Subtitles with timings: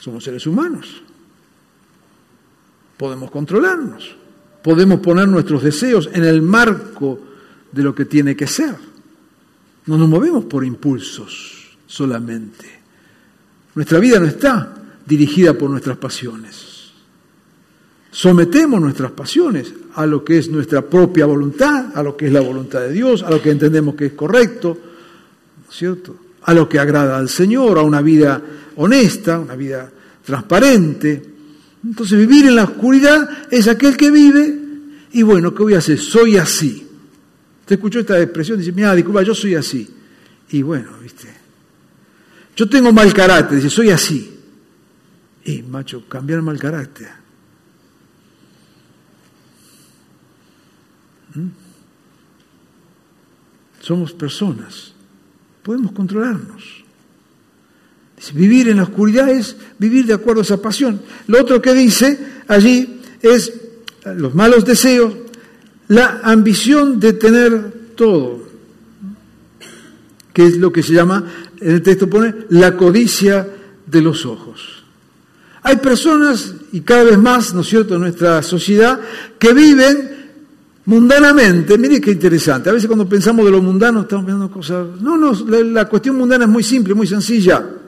[0.00, 1.02] Somos seres humanos.
[2.96, 4.16] Podemos controlarnos.
[4.62, 7.20] Podemos poner nuestros deseos en el marco
[7.70, 8.74] de lo que tiene que ser.
[9.86, 12.80] No nos movemos por impulsos solamente.
[13.74, 14.74] Nuestra vida no está
[15.06, 16.90] dirigida por nuestras pasiones.
[18.10, 22.40] Sometemos nuestras pasiones a lo que es nuestra propia voluntad, a lo que es la
[22.40, 24.76] voluntad de Dios, a lo que entendemos que es correcto,
[25.64, 26.16] ¿no es cierto?
[26.42, 28.42] A lo que agrada al Señor, a una vida
[28.76, 29.90] honesta, una vida
[30.30, 31.22] transparente.
[31.84, 34.58] Entonces vivir en la oscuridad es aquel que vive
[35.12, 35.98] y bueno, ¿qué voy a hacer?
[35.98, 36.86] Soy así.
[37.60, 39.88] Usted escuchó esta expresión, dice, mira, disculpa, yo soy así.
[40.50, 41.28] Y bueno, viste,
[42.56, 44.38] yo tengo mal carácter, dice, soy así.
[45.44, 47.08] Y macho, cambiar mal carácter.
[51.34, 51.48] ¿Mm?
[53.80, 54.92] Somos personas,
[55.62, 56.79] podemos controlarnos.
[58.34, 61.00] Vivir en la oscuridad es vivir de acuerdo a esa pasión.
[61.26, 62.18] Lo otro que dice
[62.48, 63.52] allí es
[64.04, 65.14] los malos deseos,
[65.88, 68.46] la ambición de tener todo,
[70.32, 71.24] que es lo que se llama,
[71.60, 73.48] en el texto pone, la codicia
[73.86, 74.84] de los ojos.
[75.62, 79.00] Hay personas, y cada vez más, ¿no es cierto?, en nuestra sociedad,
[79.38, 80.10] que viven
[80.84, 85.16] mundanamente, mire qué interesante, a veces cuando pensamos de lo mundano estamos pensando cosas, no,
[85.16, 87.79] no, la cuestión mundana es muy simple, muy sencilla.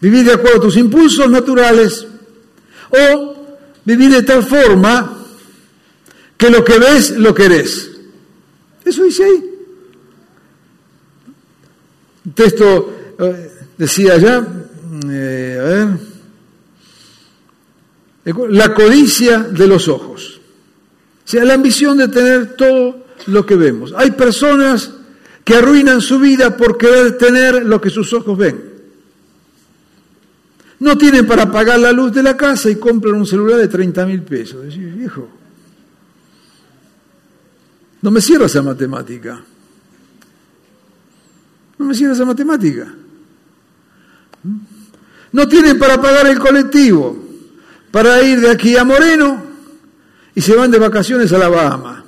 [0.00, 2.06] Vivir de acuerdo a tus impulsos naturales
[2.90, 3.34] o
[3.84, 5.18] vivir de tal forma
[6.36, 7.90] que lo que ves lo querés.
[8.84, 9.44] Eso dice ahí.
[12.26, 14.46] El texto eh, decía ya,
[15.10, 15.88] eh, a ver,
[18.50, 20.40] la codicia de los ojos.
[21.24, 23.92] O sea, la ambición de tener todo lo que vemos.
[23.96, 24.90] Hay personas
[25.44, 28.69] que arruinan su vida por querer tener lo que sus ojos ven.
[30.80, 34.06] No tienen para pagar la luz de la casa y compran un celular de 30
[34.06, 34.64] mil pesos.
[34.64, 35.28] Decís, viejo,
[38.02, 39.42] no me cierra esa matemática.
[41.78, 42.86] No me cierra esa matemática.
[45.32, 47.16] No tienen para pagar el colectivo,
[47.90, 49.42] para ir de aquí a Moreno
[50.34, 51.99] y se van de vacaciones a la Bahama.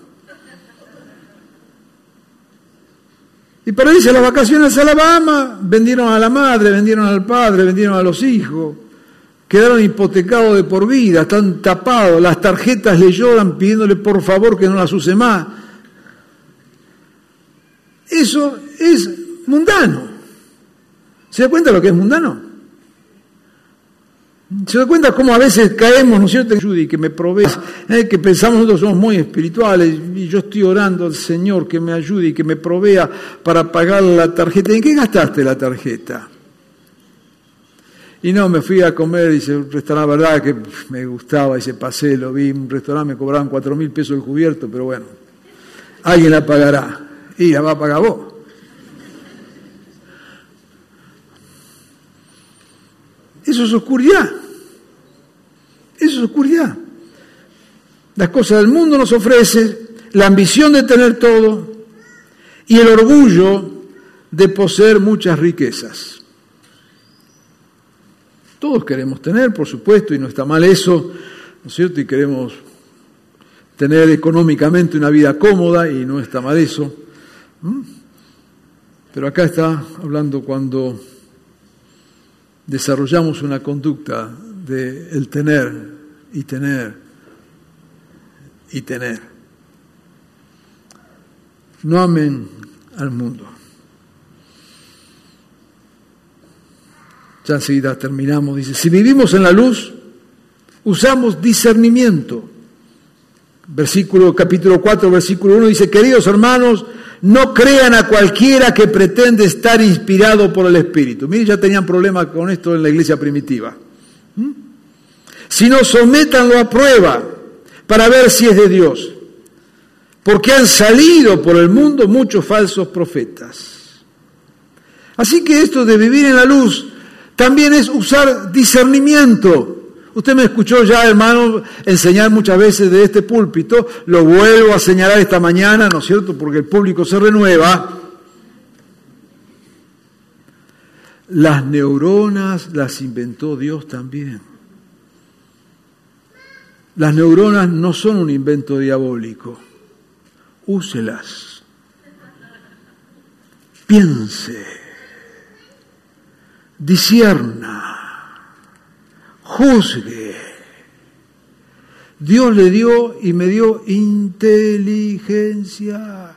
[3.64, 7.94] Y irse a las vacaciones a Alabama, vendieron a la madre, vendieron al padre, vendieron
[7.94, 8.76] a los hijos,
[9.46, 14.68] quedaron hipotecados de por vida, están tapados, las tarjetas le lloran pidiéndole por favor que
[14.68, 15.46] no las use más.
[18.08, 19.08] Eso es
[19.46, 20.02] mundano.
[21.30, 22.51] ¿Se da cuenta lo que es mundano?
[24.66, 26.54] ¿Se da cuenta cómo a veces caemos, ¿no es cierto?
[26.74, 27.46] Y que me provee,
[27.88, 31.92] eh, que pensamos nosotros somos muy espirituales y yo estoy orando al Señor que me
[31.92, 33.08] ayude y que me provea
[33.42, 34.72] para pagar la tarjeta.
[34.72, 36.28] ¿En qué gastaste la tarjeta?
[38.24, 40.56] Y no, me fui a comer, dice, un restaurante, verdad que
[40.90, 44.68] me gustaba, se pasé, lo vi, un restaurante me cobraban cuatro mil pesos el cubierto,
[44.70, 45.06] pero bueno,
[46.02, 47.08] alguien la pagará.
[47.38, 48.32] Y la va a pagar vos.
[53.44, 54.41] Eso es oscuridad.
[56.02, 56.76] Eso es oscuridad.
[58.16, 59.78] Las cosas del mundo nos ofrecen
[60.14, 61.84] la ambición de tener todo
[62.66, 63.70] y el orgullo
[64.28, 66.20] de poseer muchas riquezas.
[68.58, 71.12] Todos queremos tener, por supuesto, y no está mal eso,
[71.62, 72.00] ¿no es cierto?
[72.00, 72.52] Y queremos
[73.76, 76.92] tener económicamente una vida cómoda y no está mal eso.
[79.14, 81.00] Pero acá está hablando cuando
[82.66, 84.30] desarrollamos una conducta
[84.66, 85.91] de el tener
[86.32, 86.94] y tener
[88.72, 89.20] y tener.
[91.84, 92.48] No amen
[92.96, 93.44] al mundo.
[97.44, 98.56] Ya enseguida terminamos.
[98.56, 99.92] Dice, si vivimos en la luz,
[100.84, 102.48] usamos discernimiento.
[103.66, 106.84] Versículo, capítulo 4, versículo 1 dice, queridos hermanos,
[107.22, 111.28] no crean a cualquiera que pretende estar inspirado por el Espíritu.
[111.28, 113.76] Miren, ya tenían problemas con esto en la iglesia primitiva.
[114.36, 114.71] ¿Mm?
[115.52, 117.22] Sino sométanlo a prueba
[117.86, 119.10] para ver si es de Dios.
[120.22, 124.04] porque han salido por el mundo muchos falsos profetas.
[125.16, 126.86] Así que esto de vivir en la luz
[127.34, 129.94] también es usar discernimiento.
[130.14, 135.18] Usted me escuchó ya, hermano, enseñar muchas veces de este púlpito, lo vuelvo a señalar
[135.18, 136.38] esta mañana, ¿no es cierto?
[136.38, 137.98] Porque el público se renueva.
[141.30, 144.51] Las neuronas las inventó Dios también.
[146.96, 149.60] Las neuronas no son un invento diabólico.
[150.66, 151.62] Úselas.
[153.86, 154.66] Piense.
[156.78, 157.92] Disierna.
[159.42, 160.34] Juzgue.
[162.18, 166.36] Dios le dio y me dio inteligencia.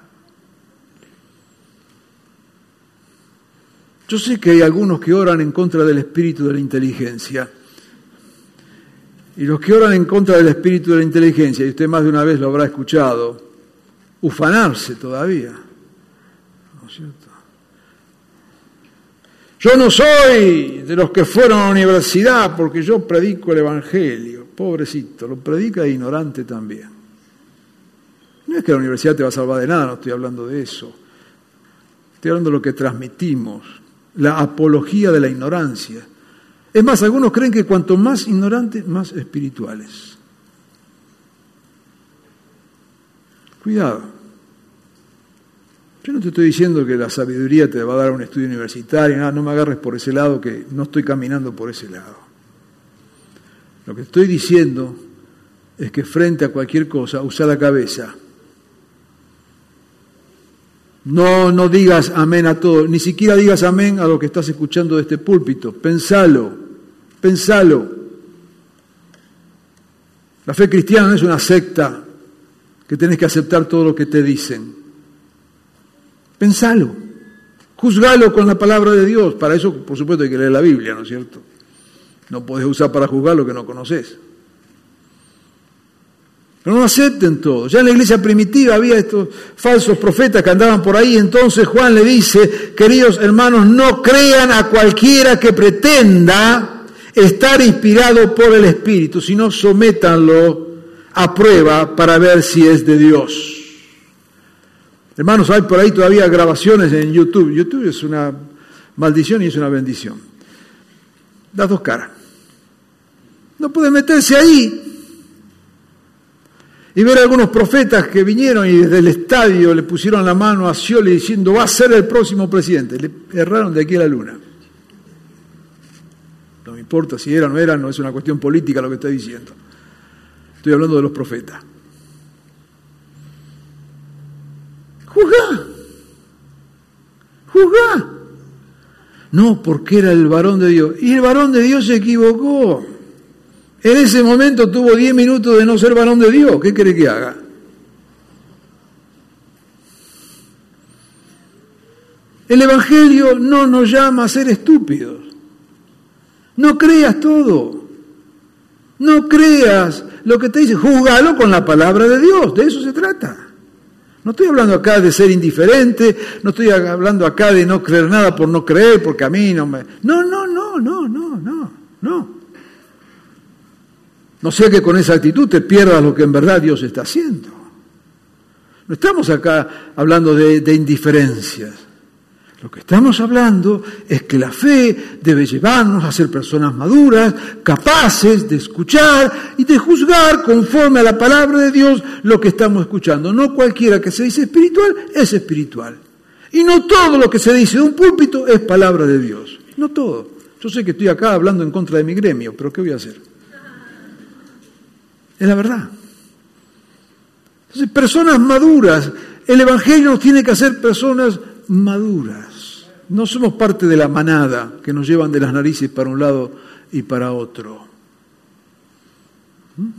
[4.08, 7.50] Yo sé que hay algunos que oran en contra del espíritu de la inteligencia.
[9.38, 12.10] Y los que oran en contra del espíritu de la inteligencia, y usted más de
[12.10, 13.42] una vez lo habrá escuchado,
[14.22, 15.52] ufanarse todavía.
[15.52, 17.26] ¿No es cierto?
[19.60, 24.46] Yo no soy de los que fueron a la universidad porque yo predico el Evangelio.
[24.56, 26.90] Pobrecito, lo predica ignorante también.
[28.48, 30.62] No es que la universidad te va a salvar de nada, no estoy hablando de
[30.62, 30.94] eso.
[32.14, 33.64] Estoy hablando de lo que transmitimos,
[34.18, 36.06] la apología de la ignorancia.
[36.76, 40.18] Es más, algunos creen que cuanto más ignorantes, más espirituales.
[43.64, 44.02] Cuidado.
[46.04, 49.16] Yo no te estoy diciendo que la sabiduría te va a dar un estudio universitario,
[49.16, 52.18] no, no me agarres por ese lado, que no estoy caminando por ese lado.
[53.86, 54.98] Lo que estoy diciendo
[55.78, 58.16] es que frente a cualquier cosa, usa la cabeza
[61.06, 64.96] no, no digas amén a todo, ni siquiera digas amén a lo que estás escuchando
[64.96, 65.72] de este púlpito.
[65.72, 66.65] Pensalo,
[67.26, 67.90] pensalo.
[70.46, 72.04] La fe cristiana no es una secta
[72.88, 74.76] que tenés que aceptar todo lo que te dicen.
[76.38, 76.96] Pensalo,
[77.78, 79.34] juzgalo con la palabra de Dios.
[79.34, 81.42] Para eso, por supuesto, hay que leer la Biblia, ¿no es cierto?
[82.30, 84.18] No podés usar para juzgar lo que no conoces.
[86.64, 87.68] Pero no acepten todo.
[87.68, 91.18] Ya en la iglesia primitiva había estos falsos profetas que andaban por ahí.
[91.18, 96.75] Entonces Juan le dice, queridos hermanos, no crean a cualquiera que pretenda
[97.16, 100.68] estar inspirado por el Espíritu, sino sométanlo
[101.14, 103.56] a prueba para ver si es de Dios.
[105.16, 107.54] Hermanos, hay por ahí todavía grabaciones en YouTube.
[107.54, 108.34] YouTube es una
[108.98, 110.20] maldición y es una bendición.
[111.56, 112.10] Las dos caras.
[113.60, 114.82] No puede meterse ahí
[116.94, 120.68] y ver a algunos profetas que vinieron y desde el estadio le pusieron la mano
[120.68, 122.98] a Scioli diciendo va a ser el próximo presidente.
[122.98, 124.38] Le erraron de aquí a la luna.
[126.86, 129.52] Importa si era o no era, no es una cuestión política lo que estoy diciendo.
[130.56, 131.64] Estoy hablando de los profetas.
[135.08, 135.66] Juzgá.
[137.48, 138.10] Juzgá.
[139.32, 140.96] No, porque era el varón de Dios.
[141.02, 142.86] Y el varón de Dios se equivocó.
[143.82, 146.62] En ese momento tuvo diez minutos de no ser varón de Dios.
[146.62, 147.36] ¿Qué quiere que haga?
[152.48, 155.25] El Evangelio no nos llama a ser estúpidos.
[156.58, 157.86] No creas todo.
[159.00, 160.76] No creas lo que te dice.
[160.76, 162.54] Júgalo con la palabra de Dios.
[162.54, 163.46] De eso se trata.
[164.24, 168.36] No estoy hablando acá de ser indiferente, no estoy hablando acá de no creer nada
[168.36, 169.86] por no creer, porque a mí no me...
[170.02, 171.72] No, no, no, no, no, no,
[172.02, 172.30] no.
[174.42, 177.50] No sea que con esa actitud te pierdas lo que en verdad Dios está haciendo.
[178.88, 181.85] No estamos acá hablando de indiferencias.
[182.66, 187.32] Lo que estamos hablando es que la fe debe llevarnos a ser personas maduras,
[187.62, 192.82] capaces de escuchar y de juzgar conforme a la palabra de Dios lo que estamos
[192.82, 193.32] escuchando.
[193.32, 195.96] No cualquiera que se dice espiritual es espiritual.
[196.54, 199.60] Y no todo lo que se dice de un púlpito es palabra de Dios.
[199.78, 200.28] No todo.
[200.60, 202.96] Yo sé que estoy acá hablando en contra de mi gremio, pero ¿qué voy a
[202.96, 203.22] hacer?
[205.38, 205.88] Es la verdad.
[207.68, 209.12] Entonces, personas maduras.
[209.46, 212.55] El Evangelio nos tiene que hacer personas maduras.
[213.10, 216.52] No somos parte de la manada que nos llevan de las narices para un lado
[216.92, 217.86] y para otro.
[219.78, 219.90] ¿Mm?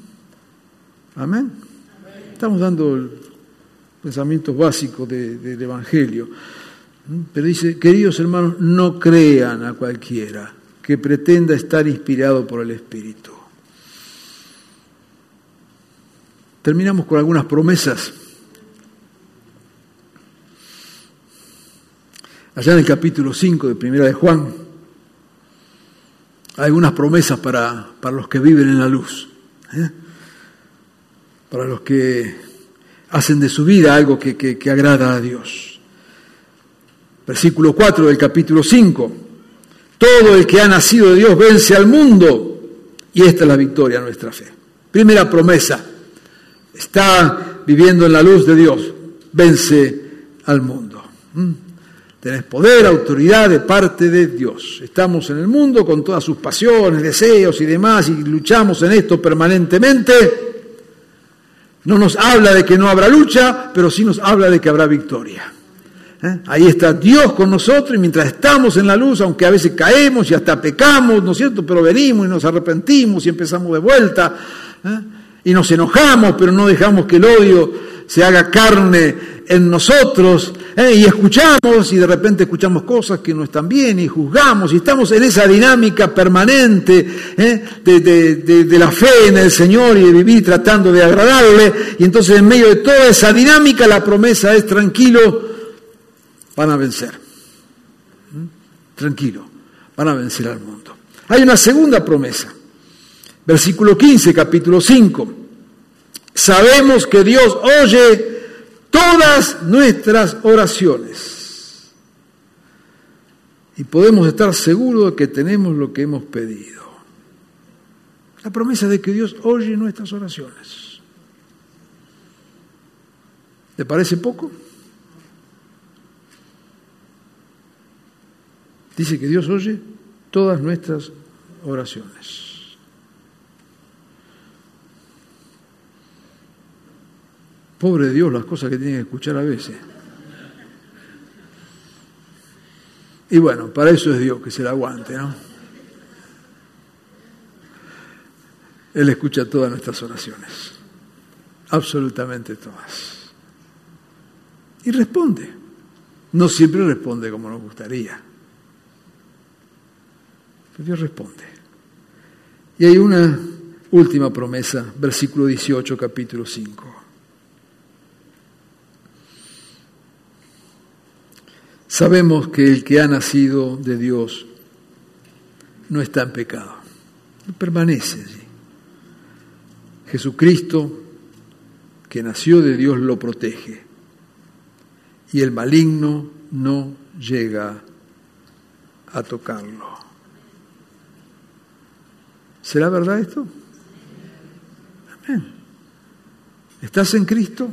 [1.17, 1.53] Amén.
[2.33, 3.11] Estamos dando
[4.03, 6.29] pensamientos básicos del Evangelio.
[7.07, 7.21] ¿Mm?
[7.33, 13.33] Pero dice, queridos hermanos, no crean a cualquiera que pretenda estar inspirado por el Espíritu.
[16.63, 18.13] Terminamos con algunas promesas.
[22.57, 24.51] Allá en el capítulo 5 de Primera de Juan,
[26.57, 29.29] hay algunas promesas para, para los que viven en la luz,
[29.75, 29.91] ¿eh?
[31.51, 32.35] para los que
[33.11, 35.79] hacen de su vida algo que, que agrada a Dios.
[37.27, 39.17] Versículo 4 del capítulo 5.
[39.99, 42.59] Todo el que ha nacido de Dios vence al mundo
[43.13, 44.47] y esta es la victoria de nuestra fe.
[44.91, 45.85] Primera promesa.
[46.73, 48.95] Está viviendo en la luz de Dios.
[49.33, 50.05] Vence
[50.47, 51.03] al mundo.
[51.35, 51.66] ¿Mm?
[52.27, 54.81] Tenés poder, autoridad de parte de Dios.
[54.83, 59.23] Estamos en el mundo con todas sus pasiones, deseos y demás y luchamos en esto
[59.23, 60.15] permanentemente.
[61.85, 64.89] No nos habla de que no habrá lucha, pero sí nos habla de que habrá
[64.89, 65.53] victoria.
[66.21, 66.41] ¿Eh?
[66.49, 70.29] Ahí está Dios con nosotros y mientras estamos en la luz, aunque a veces caemos
[70.29, 71.65] y hasta pecamos, ¿no es cierto?
[71.65, 74.35] Pero venimos y nos arrepentimos y empezamos de vuelta.
[74.85, 75.01] ¿eh?
[75.45, 77.73] Y nos enojamos, pero no dejamos que el odio
[78.07, 79.15] se haga carne
[79.47, 80.53] en nosotros.
[80.77, 80.95] ¿eh?
[80.97, 85.11] Y escuchamos y de repente escuchamos cosas que no están bien y juzgamos y estamos
[85.13, 87.07] en esa dinámica permanente
[87.85, 91.73] de, de la fe en el Señor y de vivir tratando de agradarle.
[91.99, 95.47] Y entonces en medio de toda esa dinámica la promesa es tranquilo
[96.57, 97.13] van a vencer.
[98.33, 98.97] ¿Mm?
[98.97, 99.47] Tranquilo,
[99.97, 100.97] van a vencer al mundo.
[101.29, 102.53] Hay una segunda promesa.
[103.45, 105.35] Versículo 15, capítulo 5.
[106.37, 108.37] Sabemos que Dios oye
[108.91, 111.91] todas nuestras oraciones.
[113.79, 116.83] Y podemos estar seguros de que tenemos lo que hemos pedido.
[118.45, 121.01] La promesa de que Dios oye nuestras oraciones.
[123.75, 124.53] ¿Te parece poco?
[128.95, 129.81] Dice que Dios oye
[130.31, 131.13] todas nuestras
[131.65, 132.56] oraciones.
[137.79, 139.77] Pobre Dios, las cosas que tiene que escuchar a veces.
[143.31, 145.35] Y bueno, para eso es Dios que se la aguante, ¿no?
[148.95, 150.73] Él escucha todas nuestras oraciones,
[151.69, 153.31] absolutamente todas.
[154.85, 155.53] Y responde.
[156.33, 158.21] No siempre responde como nos gustaría.
[160.79, 161.45] Dios responde.
[162.79, 163.39] Y hay una
[163.91, 167.06] última promesa, versículo 18, capítulo 5.
[171.89, 174.47] Sabemos que el que ha nacido de Dios
[175.89, 176.75] no está en pecado,
[177.59, 178.43] permanece allí.
[180.09, 181.03] Jesucristo,
[182.09, 183.85] que nació de Dios, lo protege
[185.33, 187.83] y el maligno no llega
[189.13, 189.87] a tocarlo.
[192.63, 193.47] ¿Será verdad esto?
[195.25, 195.53] Amén.
[196.83, 197.69] ¿Estás en Cristo?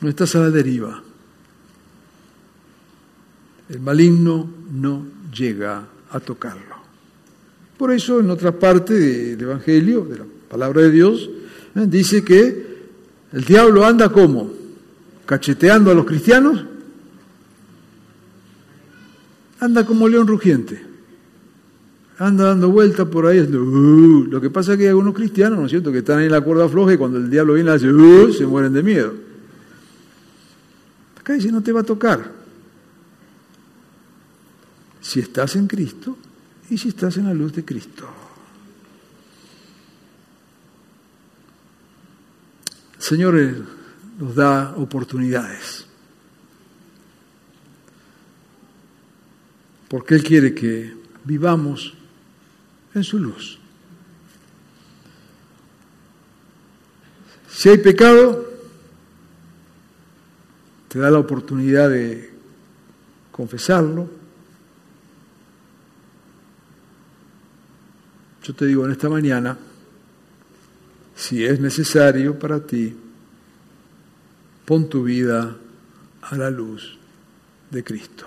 [0.00, 1.02] No estás a la deriva.
[3.68, 6.74] El maligno no llega a tocarlo.
[7.76, 11.28] Por eso en otra parte del Evangelio, de la palabra de Dios,
[11.74, 11.86] ¿eh?
[11.88, 12.74] dice que
[13.32, 14.52] el diablo anda como
[15.26, 16.64] cacheteando a los cristianos,
[19.60, 20.94] anda como león rugiente
[22.18, 23.40] anda dando vueltas por ahí.
[23.40, 26.26] Uh, lo que pasa es que hay algunos cristianos, ¿no es cierto?, que están ahí
[26.26, 29.14] en la cuerda floja y cuando el diablo viene, hace, uh, se mueren de miedo.
[31.18, 32.32] Acá dice, no te va a tocar.
[35.04, 36.16] Si estás en Cristo
[36.70, 38.08] y si estás en la luz de Cristo.
[42.98, 43.34] Señor
[44.18, 45.84] nos da oportunidades.
[49.88, 51.92] Porque Él quiere que vivamos
[52.94, 53.58] en su luz.
[57.50, 58.50] Si hay pecado,
[60.88, 62.32] te da la oportunidad de
[63.30, 64.23] confesarlo.
[68.44, 69.56] Yo te digo en esta mañana,
[71.16, 72.94] si es necesario para ti,
[74.66, 75.56] pon tu vida
[76.20, 76.98] a la luz
[77.70, 78.26] de Cristo.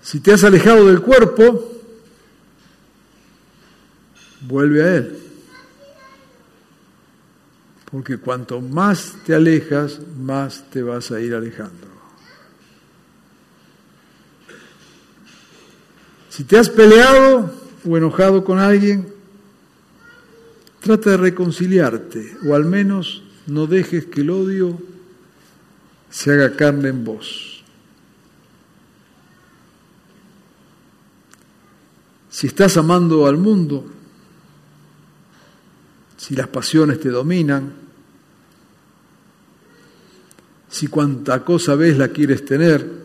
[0.00, 1.82] Si te has alejado del cuerpo,
[4.40, 5.18] vuelve a Él.
[7.90, 11.89] Porque cuanto más te alejas, más te vas a ir alejando.
[16.40, 17.52] Si te has peleado
[17.86, 19.12] o enojado con alguien,
[20.80, 24.80] trata de reconciliarte o al menos no dejes que el odio
[26.08, 27.62] se haga carne en vos.
[32.30, 33.84] Si estás amando al mundo,
[36.16, 37.74] si las pasiones te dominan,
[40.70, 42.99] si cuanta cosa ves la quieres tener,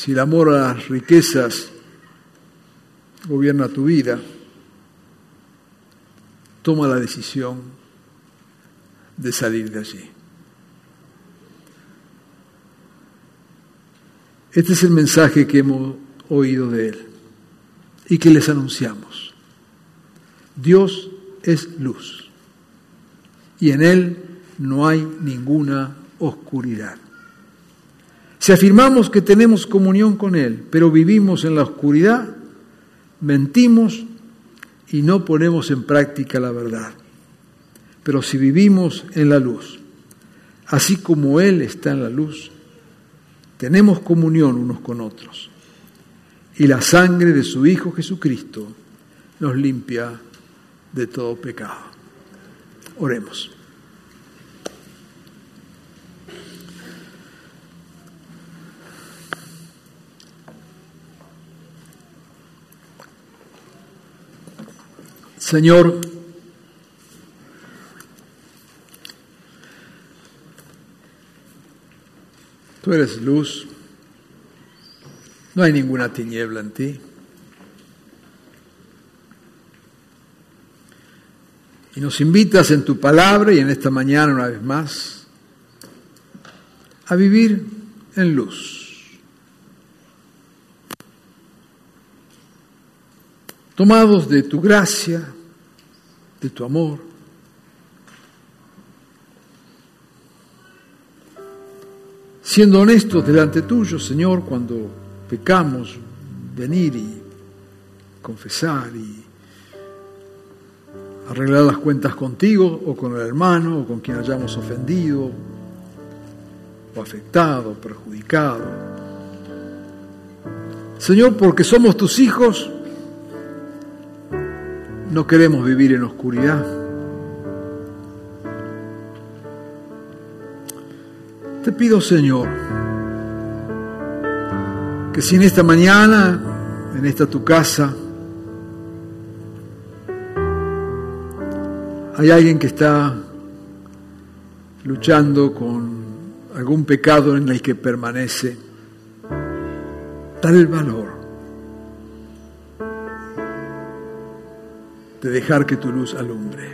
[0.00, 1.68] si el amor a las riquezas
[3.28, 4.18] gobierna tu vida,
[6.62, 7.60] toma la decisión
[9.18, 10.10] de salir de allí.
[14.52, 15.96] Este es el mensaje que hemos
[16.30, 17.06] oído de Él
[18.08, 19.34] y que les anunciamos.
[20.56, 21.10] Dios
[21.42, 22.30] es luz
[23.60, 24.24] y en Él
[24.56, 26.96] no hay ninguna oscuridad.
[28.40, 32.36] Si afirmamos que tenemos comunión con Él, pero vivimos en la oscuridad,
[33.20, 34.02] mentimos
[34.90, 36.94] y no ponemos en práctica la verdad.
[38.02, 39.78] Pero si vivimos en la luz,
[40.68, 42.50] así como Él está en la luz,
[43.58, 45.50] tenemos comunión unos con otros.
[46.56, 48.66] Y la sangre de su Hijo Jesucristo
[49.38, 50.18] nos limpia
[50.94, 51.76] de todo pecado.
[52.96, 53.59] Oremos.
[65.50, 66.00] Señor,
[72.80, 73.66] tú eres luz,
[75.56, 77.00] no hay ninguna tiniebla en ti.
[81.96, 85.26] Y nos invitas en tu palabra y en esta mañana una vez más
[87.06, 87.66] a vivir
[88.14, 89.18] en luz.
[93.74, 95.34] Tomados de tu gracia,
[96.40, 96.98] de tu amor.
[102.42, 104.90] Siendo honestos delante tuyo, Señor, cuando
[105.28, 105.96] pecamos,
[106.56, 107.22] venir y
[108.20, 109.24] confesar y
[111.28, 115.30] arreglar las cuentas contigo o con el hermano o con quien hayamos ofendido
[116.96, 118.64] o afectado, perjudicado.
[120.98, 122.68] Señor, porque somos tus hijos,
[125.10, 126.64] no queremos vivir en oscuridad.
[131.64, 132.48] Te pido, Señor,
[135.12, 136.40] que si en esta mañana,
[136.96, 137.94] en esta tu casa,
[142.16, 143.14] hay alguien que está
[144.84, 146.00] luchando con
[146.56, 148.56] algún pecado en el que permanece,
[150.40, 151.19] dale el valor
[155.22, 156.68] de dejar que tu luz alumbre.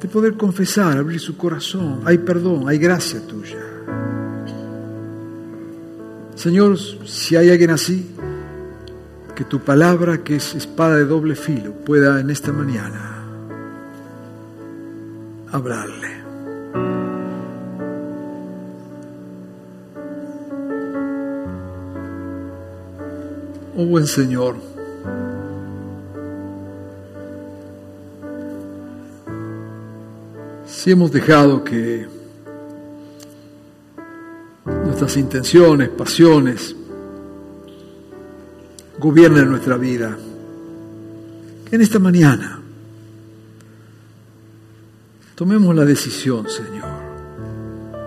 [0.00, 2.00] De poder confesar, abrir su corazón.
[2.04, 3.58] Hay perdón, hay gracia tuya.
[6.34, 8.14] Señor, si hay alguien así,
[9.34, 13.24] que tu palabra, que es espada de doble filo, pueda en esta mañana
[15.52, 16.20] hablarle.
[23.76, 24.56] Oh buen Señor,
[30.82, 32.08] si hemos dejado que
[34.64, 36.74] nuestras intenciones, pasiones,
[38.98, 40.16] gobiernen nuestra vida,
[41.70, 42.62] en esta mañana
[45.34, 46.88] tomemos la decisión, Señor,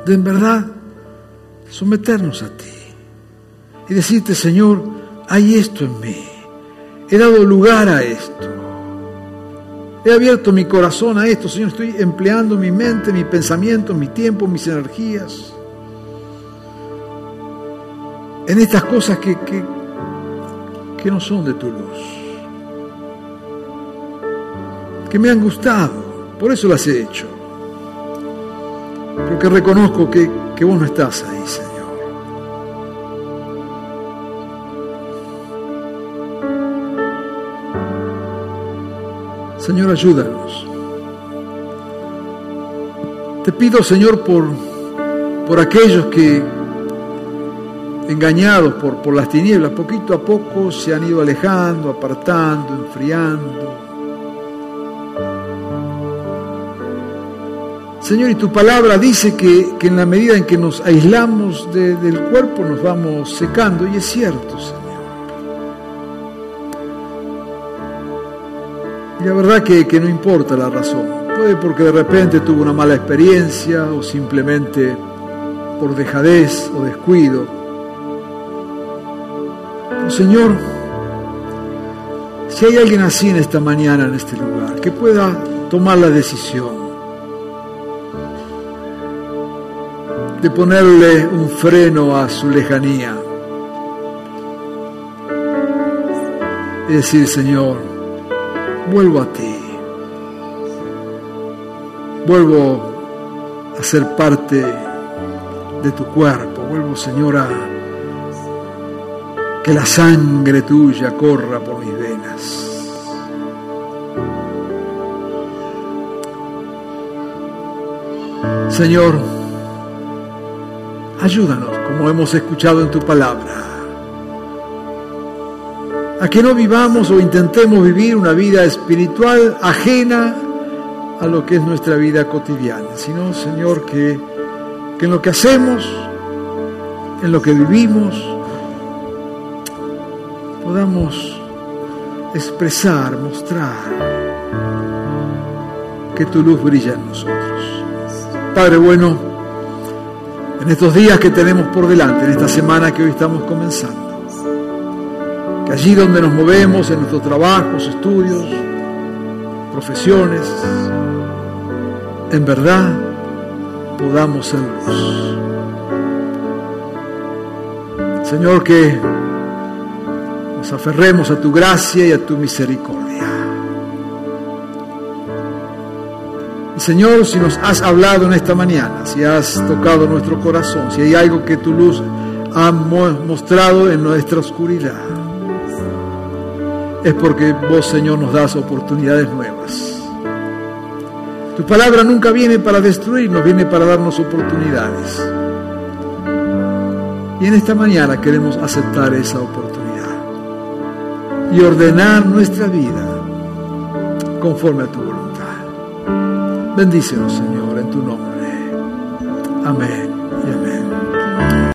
[0.08, 0.66] de en verdad
[1.70, 2.74] someternos a ti
[3.88, 4.84] y decirte, Señor,
[5.30, 6.26] hay esto en mí,
[7.08, 8.63] he dado lugar a esto
[10.06, 11.70] He abierto mi corazón a esto, Señor.
[11.70, 15.54] Estoy empleando mi mente, mi pensamiento, mi tiempo, mis energías.
[18.46, 19.64] En estas cosas que, que,
[21.02, 21.98] que no son de tu luz.
[25.10, 26.36] Que me han gustado.
[26.38, 27.28] Por eso las he hecho.
[29.30, 31.73] Porque reconozco que, que vos no estás ahí, Señor.
[39.66, 40.68] Señor, ayúdanos.
[43.46, 44.44] Te pido, Señor, por,
[45.48, 46.44] por aquellos que,
[48.10, 53.74] engañados por, por las tinieblas, poquito a poco se han ido alejando, apartando, enfriando.
[58.02, 62.20] Señor, y tu palabra dice que, que en la medida en que nos aislamos del
[62.32, 64.83] cuerpo nos vamos secando, y es cierto, Señor.
[69.24, 71.08] Y la verdad que, que no importa la razón.
[71.38, 74.98] Puede porque de repente tuvo una mala experiencia o simplemente
[75.80, 77.46] por dejadez o descuido.
[80.10, 80.58] Señor,
[82.50, 85.38] si hay alguien así en esta mañana, en este lugar, que pueda
[85.70, 86.84] tomar la decisión
[90.42, 93.16] de ponerle un freno a su lejanía,
[96.90, 97.93] y decir, Señor,
[98.92, 99.60] vuelvo a ti.
[102.26, 104.64] Vuelvo a ser parte
[105.84, 106.62] de tu cuerpo.
[106.64, 107.50] Vuelvo, Señor, a
[109.64, 112.70] que la sangre tuya corra por mis venas.
[118.70, 119.20] Señor,
[121.22, 123.64] ayúdanos, como hemos escuchado en tu palabra,
[126.24, 130.34] a que no vivamos o intentemos vivir una vida espiritual ajena
[131.20, 134.18] a lo que es nuestra vida cotidiana, sino, Señor, que,
[134.98, 135.86] que en lo que hacemos,
[137.22, 138.16] en lo que vivimos,
[140.64, 141.42] podamos
[142.34, 143.76] expresar, mostrar
[146.16, 147.84] que tu luz brilla en nosotros.
[148.56, 149.18] Padre bueno,
[150.62, 154.03] en estos días que tenemos por delante, en esta semana que hoy estamos comenzando,
[155.74, 158.46] allí donde nos movemos, en nuestros trabajos, estudios,
[159.72, 160.42] profesiones,
[162.32, 162.94] en verdad
[163.98, 165.36] podamos ser luz.
[168.24, 169.00] Señor, que
[170.58, 173.24] nos aferremos a tu gracia y a tu misericordia.
[176.78, 181.02] Y Señor, si nos has hablado en esta mañana, si has tocado nuestro corazón, si
[181.02, 182.00] hay algo que tu luz
[182.54, 185.23] ha mostrado en nuestra oscuridad,
[187.04, 190.02] es porque vos, Señor, nos das oportunidades nuevas.
[191.58, 195.22] Tu palabra nunca viene para destruirnos, viene para darnos oportunidades.
[197.42, 199.84] Y en esta mañana queremos aceptar esa oportunidad
[201.52, 203.06] y ordenar nuestra vida
[204.40, 206.74] conforme a tu voluntad.
[206.76, 208.48] Bendícenos, Señor, en tu nombre.
[209.66, 210.13] Amén.